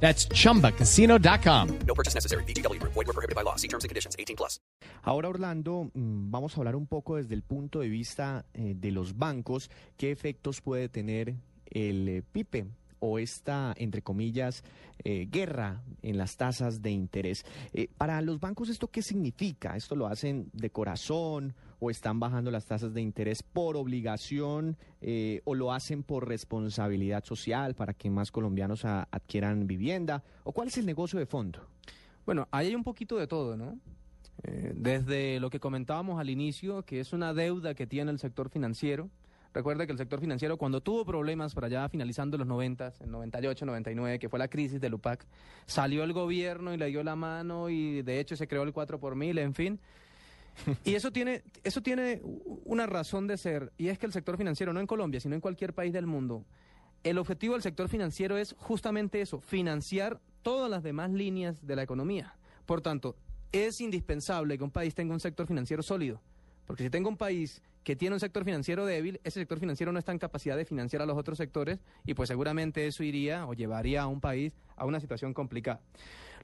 [0.00, 1.78] That's chumbacasino.com.
[1.86, 2.44] No purchase necessary.
[2.44, 2.80] BGW.
[2.80, 3.56] Void were prohibited by law.
[3.56, 4.14] See terms and conditions.
[4.18, 4.60] 18 plus.
[5.02, 8.90] Ahora, Orlando, mm, vamos a hablar un poco desde el punto de vista eh, de
[8.90, 11.34] los bancos, qué efectos puede tener
[11.70, 12.66] el eh, PIPE
[12.98, 14.64] o esta, entre comillas,
[15.04, 17.44] eh, guerra en las tasas de interés.
[17.72, 19.76] Eh, para los bancos, ¿esto qué significa?
[19.76, 25.40] ¿Esto lo hacen de corazón o están bajando las tasas de interés por obligación eh,
[25.44, 30.22] o lo hacen por responsabilidad social para que más colombianos adquieran vivienda?
[30.44, 31.60] ¿O cuál es el negocio de fondo?
[32.24, 33.78] Bueno, ahí hay un poquito de todo, ¿no?
[34.42, 38.50] Eh, desde lo que comentábamos al inicio, que es una deuda que tiene el sector
[38.50, 39.08] financiero.
[39.54, 43.64] Recuerda que el sector financiero, cuando tuvo problemas para allá finalizando los 90, en 98,
[43.64, 45.26] 99, que fue la crisis del UPAC,
[45.64, 49.00] salió el gobierno y le dio la mano y de hecho se creó el 4
[49.00, 49.80] por mil, en fin.
[50.84, 52.20] Y eso tiene, eso tiene
[52.64, 55.40] una razón de ser, y es que el sector financiero, no en Colombia, sino en
[55.40, 56.44] cualquier país del mundo,
[57.04, 61.82] el objetivo del sector financiero es justamente eso, financiar todas las demás líneas de la
[61.82, 62.36] economía.
[62.64, 63.16] Por tanto,
[63.52, 66.20] es indispensable que un país tenga un sector financiero sólido,
[66.66, 70.00] porque si tengo un país que tiene un sector financiero débil, ese sector financiero no
[70.00, 73.54] está en capacidad de financiar a los otros sectores y pues seguramente eso iría o
[73.54, 75.80] llevaría a un país a una situación complicada.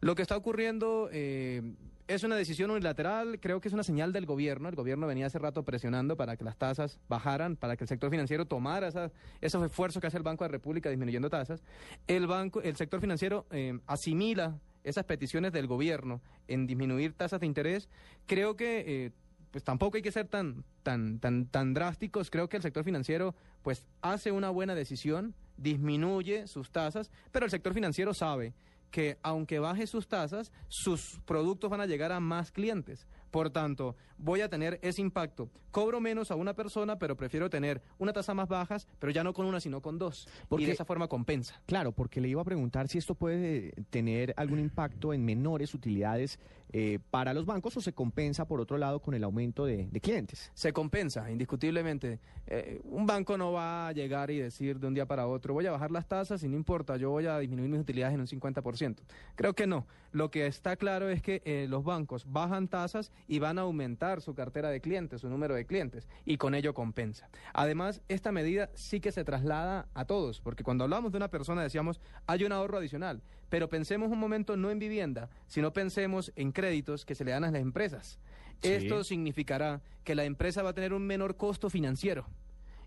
[0.02, 1.62] Lo que está ocurriendo eh,
[2.08, 4.68] es una decisión unilateral, creo que es una señal del gobierno.
[4.68, 8.10] El gobierno venía hace rato presionando para que las tasas bajaran, para que el sector
[8.10, 11.62] financiero tomara esas- esos esfuerzos que hace el Banco de la República disminuyendo tasas.
[12.08, 17.46] El, banco, el sector financiero eh, asimila esas peticiones del gobierno en disminuir tasas de
[17.46, 17.88] interés.
[18.26, 19.10] Creo que eh,
[19.52, 22.28] pues tampoco hay que ser tan, tan, tan, tan drásticos.
[22.28, 27.50] Creo que el sector financiero pues hace una buena decisión, disminuye sus tasas, pero el
[27.52, 28.52] sector financiero sabe
[28.92, 33.08] que aunque baje sus tasas, sus productos van a llegar a más clientes.
[33.32, 35.48] Por tanto, voy a tener ese impacto.
[35.70, 39.32] Cobro menos a una persona, pero prefiero tener una tasa más bajas, pero ya no
[39.32, 40.28] con una, sino con dos.
[40.50, 41.60] Porque- Y de esa forma compensa.
[41.64, 46.38] Claro, porque le iba a preguntar si esto puede tener algún impacto en menores utilidades
[46.74, 50.50] eh, para los bancos o se compensa por otro lado con el aumento de, clientes.
[50.54, 52.18] Se compensa, indiscutiblemente.
[52.46, 55.66] Eh, un banco no va a llegar y decir de un día para otro, voy
[55.66, 58.26] a bajar las tasas y no importa, yo voy a disminuir mis utilidades en un
[58.26, 58.96] 50%.
[59.34, 59.86] Creo que no.
[60.12, 64.20] Lo que está claro es que eh, los bancos bajan tasas y van a aumentar
[64.20, 67.30] su cartera de clientes, su número de clientes, y con ello compensa.
[67.54, 71.62] Además, esta medida sí que se traslada a todos, porque cuando hablamos de una persona
[71.62, 76.52] decíamos, hay un ahorro adicional, pero pensemos un momento no en vivienda, sino pensemos en
[76.52, 78.18] créditos que se le dan a las empresas.
[78.60, 78.68] Sí.
[78.68, 82.26] Esto significará que la empresa va a tener un menor costo financiero.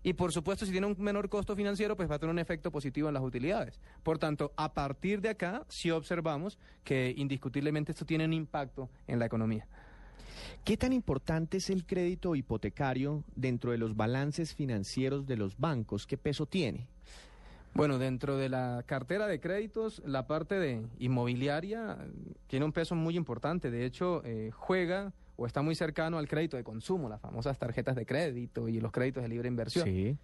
[0.06, 2.70] Y por supuesto, si tiene un menor costo financiero, pues va a tener un efecto
[2.70, 3.80] positivo en las utilidades.
[4.04, 9.18] Por tanto, a partir de acá, sí observamos que indiscutiblemente esto tiene un impacto en
[9.18, 9.66] la economía.
[10.64, 16.06] ¿Qué tan importante es el crédito hipotecario dentro de los balances financieros de los bancos?
[16.06, 16.86] ¿Qué peso tiene?
[17.74, 21.98] Bueno, dentro de la cartera de créditos, la parte de inmobiliaria
[22.46, 23.72] tiene un peso muy importante.
[23.72, 27.96] De hecho, eh, juega o está muy cercano al crédito de consumo, las famosas tarjetas
[27.96, 29.84] de crédito y los créditos de libre inversión.
[29.84, 30.16] Sí.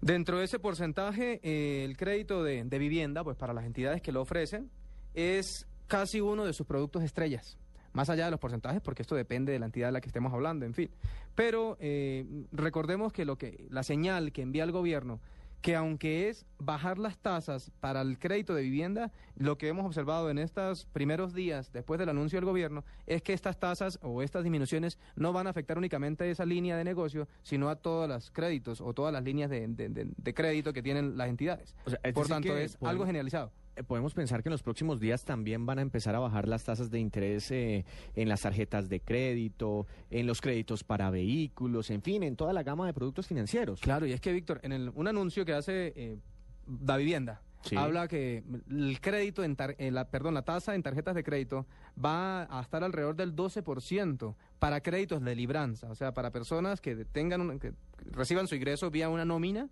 [0.00, 4.12] Dentro de ese porcentaje, eh, el crédito de, de vivienda, pues para las entidades que
[4.12, 4.70] lo ofrecen,
[5.14, 7.58] es casi uno de sus productos estrellas.
[7.92, 10.30] Más allá de los porcentajes, porque esto depende de la entidad de la que estemos
[10.34, 10.90] hablando, en fin.
[11.34, 15.18] Pero eh, recordemos que lo que la señal que envía el gobierno,
[15.66, 20.30] que aunque es bajar las tasas para el crédito de vivienda, lo que hemos observado
[20.30, 24.44] en estos primeros días después del anuncio del gobierno es que estas tasas o estas
[24.44, 28.30] disminuciones no van a afectar únicamente a esa línea de negocio, sino a todos los
[28.30, 31.74] créditos o todas las líneas de, de- de- de crédito que tienen las entidades.
[31.84, 33.50] O sea, es Por tanto, es podemos- algo generalizado.
[33.86, 36.90] Podemos pensar que en los próximos días también van a empezar a bajar las tasas
[36.90, 42.22] de interés eh, en las tarjetas de crédito, en los créditos para vehículos, en fin,
[42.22, 43.80] en toda la gama de productos financieros.
[43.80, 46.18] Claro, y es que, Víctor, en el- un anuncio que hace eh,
[46.66, 47.74] Da Vivienda, Sí.
[47.76, 51.66] habla que el crédito, en tar- eh, la, perdón, la tasa en tarjetas de crédito
[52.02, 57.04] va a estar alrededor del 12% para créditos de libranza, o sea, para personas que
[57.04, 57.72] tengan un- que
[58.12, 59.68] reciban su ingreso vía una nómina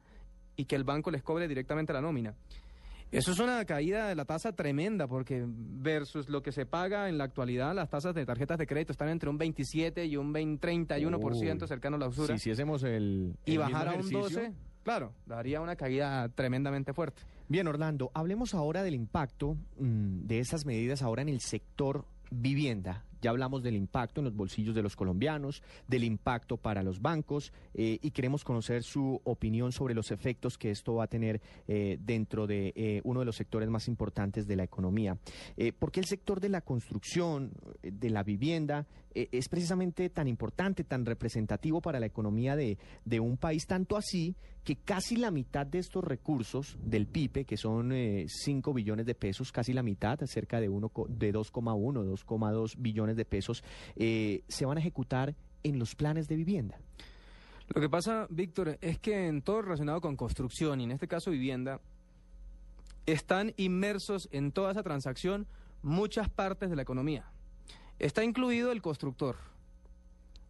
[0.57, 2.35] y que el banco les cobre directamente la nómina.
[3.15, 7.17] Eso es una caída de la tasa tremenda, porque versus lo que se paga en
[7.17, 10.67] la actualidad, las tasas de tarjetas de crédito están entre un 27 y un 20,
[10.67, 11.69] 31% Uy.
[11.69, 12.27] cercano a la usura.
[12.27, 14.21] Si hiciésemos el, y bajar a un ejercicio.
[14.21, 14.53] 12,
[14.83, 17.23] claro, daría una caída tremendamente fuerte.
[17.49, 23.05] Bien, Orlando, hablemos ahora del impacto mm, de esas medidas ahora en el sector vivienda.
[23.25, 27.55] Ya hablamos del impacto en los bolsillos de los colombianos, del impacto para los bancos
[27.73, 31.97] eh, y queremos conocer su opinión sobre los efectos que esto va a tener eh,
[32.03, 35.17] dentro de eh, uno de los sectores más importantes de la economía.
[35.79, 40.85] ¿Por qué el sector de la construcción, de la vivienda, eh, es precisamente tan importante,
[40.85, 44.35] tan representativo para la economía de, de un país, tanto así
[44.65, 47.93] que casi la mitad de estos recursos del PIPE, que son
[48.27, 53.25] 5 billones de pesos, casi la mitad, cerca de, uno de 2,1, 2,2 billones de
[53.27, 53.63] pesos,
[53.97, 55.35] eh, se van a ejecutar
[55.65, 56.79] en los planes de vivienda?
[57.69, 61.31] Lo que pasa, Víctor, es que en todo relacionado con construcción y en este caso
[61.31, 61.81] vivienda,
[63.07, 65.47] están inmersos en toda esa transacción
[65.83, 67.31] muchas partes de la economía.
[67.99, 69.37] Está incluido el constructor,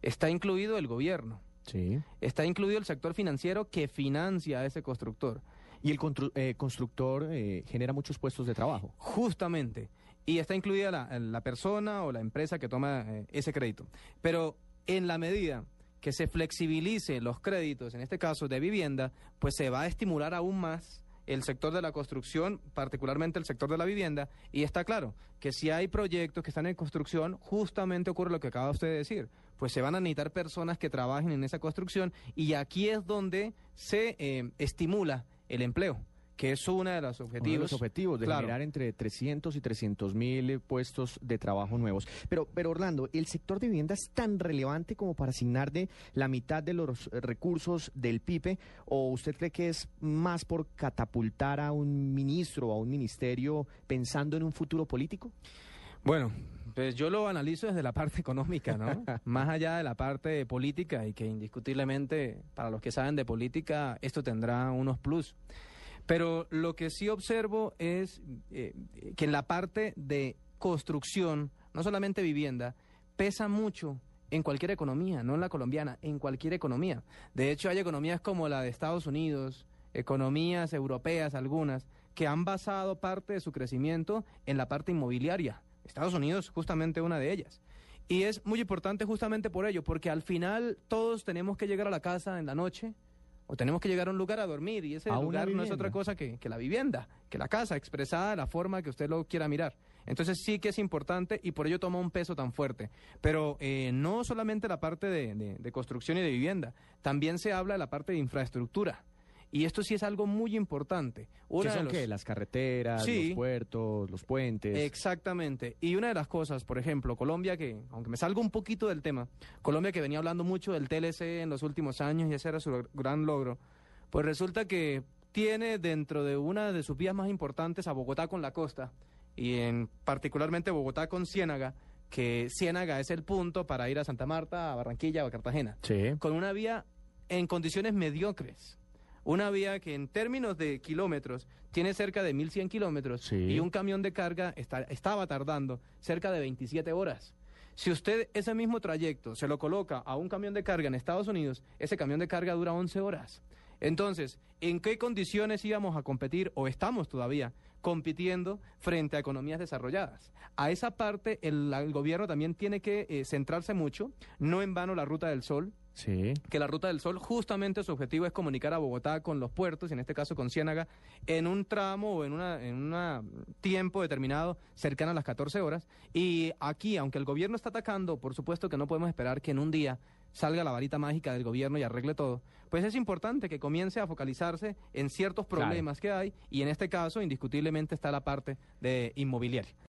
[0.03, 2.01] está incluido el gobierno, Sí.
[2.21, 5.41] está incluido el sector financiero que financia a ese constructor.
[5.83, 5.99] Y el
[6.35, 8.95] eh, constructor eh, genera muchos puestos de trabajo.
[8.97, 9.91] Justamente.
[10.25, 13.87] Y está incluida la, la persona o la empresa que toma eh, ese crédito.
[14.23, 14.57] Pero
[14.87, 15.65] en la medida
[16.01, 20.33] que se flexibilice los créditos, en este caso de vivienda, pues se va a estimular
[20.33, 24.85] aún más el sector de la construcción, particularmente el sector de la vivienda, y está
[24.85, 28.89] claro que si hay proyectos que están en construcción, justamente ocurre lo que acaba usted
[28.89, 29.29] de decir,
[29.59, 33.55] pues se van a necesitar personas que trabajen en esa construcción y aquí es donde
[33.75, 36.01] se eh, estimula el empleo,
[36.37, 37.61] que es uno de los Uno de objetivos.
[37.61, 38.41] los objetivos de Claro.
[38.43, 42.07] generar entre 300 y 300 mil eh, puestos de trabajo nuevos.
[42.29, 46.29] Pero, pero Orlando, ¿el sector de vivienda es tan relevante como para asignar de la
[46.29, 48.59] mitad de los eh, recursos del PIPE?
[48.87, 53.67] ¿O usted cree que es más por catapultar a un ministro o a un ministerio
[53.87, 55.31] pensando en un futuro político?
[56.03, 56.31] Bueno,
[56.75, 59.05] pues yo lo analizo desde la parte económica, ¿no?
[59.25, 63.97] Más allá de la parte política y que indiscutiblemente para los que saben de política
[64.03, 65.35] esto tendrá unos plus.
[66.07, 68.21] Pero lo que sí observo es
[68.51, 68.75] eh,
[69.17, 72.75] que en la parte de construcción, no solamente vivienda,
[73.17, 77.03] pesa mucho en cualquier economía, no en la colombiana, en cualquier economía.
[77.35, 83.01] De hecho, hay economías como la de Estados Unidos, economías europeas algunas, que han basado
[83.01, 85.63] parte de su crecimiento en la parte inmobiliaria.
[85.85, 87.61] Estados Unidos justamente una de ellas.
[88.09, 91.91] Y es muy importante justamente por ello, porque al final todos tenemos que llegar a
[91.91, 92.95] la casa en la noche
[93.47, 95.69] o tenemos que llegar a un lugar a dormir y ese A lugar no es
[95.75, 99.09] otra cosa que, que la vivienda, que la casa, expresada de la forma que usted
[99.09, 99.75] lo quiera mirar.
[100.07, 102.91] Entonces sí que es importante y por ello toma un peso tan fuerte.
[103.21, 107.53] Pero eh, no solamente la parte de, de- de construcción y de vivienda, también se
[107.53, 109.03] habla de la parte de infraestructura.
[109.57, 111.27] Y esto sí es algo muy importante.
[111.27, 112.09] ¿Qué Una de son los- qué?
[112.09, 113.29] Las carreteras, Sí.
[113.29, 114.77] los puertos, los puentes.
[114.77, 115.77] Exactamente.
[115.81, 119.01] Y una de las cosas, por ejemplo, Colombia, que, aunque me salgo un poquito del
[119.01, 119.29] tema,
[119.63, 122.71] Colombia que venía hablando mucho del TLC en los últimos años y ese era su
[122.71, 123.59] gr- gran logro,
[124.11, 128.43] pues resulta que tiene dentro de una de sus vías más importantes a Bogotá con
[128.43, 128.91] la costa
[129.37, 131.75] y en particularmente Bogotá con Ciénaga,
[132.11, 135.77] que Ciénaga es el punto para ir a Santa Marta, a Barranquilla o a Cartagena
[135.83, 136.15] Sí.
[136.19, 136.85] con una vía
[137.29, 138.79] en condiciones mediocres.
[139.25, 143.37] Una vía que en términos de kilómetros tiene cerca de 1.100 kilómetros Sí.
[143.37, 147.35] y un camión de carga está- estaba tardando cerca de 27 horas.
[147.75, 151.27] Si usted ese mismo trayecto se lo coloca a un camión de carga en Estados
[151.27, 153.43] Unidos, ese camión de carga dura 11 horas.
[153.81, 160.33] Entonces, ¿en qué condiciones íbamos a competir o estamos todavía compitiendo frente a economías desarrolladas?
[160.57, 164.95] A esa parte el, el gobierno también tiene que eh, centrarse mucho, no en vano
[164.95, 166.35] la ruta del sol, Sí.
[166.51, 169.91] que la Ruta del Sol justamente su objetivo es comunicar a Bogotá con los puertos,
[169.91, 170.89] y en este caso con Ciénaga,
[171.27, 173.23] en un tramo o en un en una
[173.61, 175.87] tiempo determinado cercano a las 14 horas.
[176.13, 179.59] Y aquí, aunque el gobierno está atacando, por supuesto que no podemos esperar que en
[179.61, 179.99] un día
[180.33, 184.07] salga la varita mágica del gobierno y arregle todo, pues es importante que comience a
[184.09, 185.67] focalizarse en ciertos Claro.
[185.67, 189.75] problemas que hay y en este caso indiscutiblemente está la parte de inmobiliaria.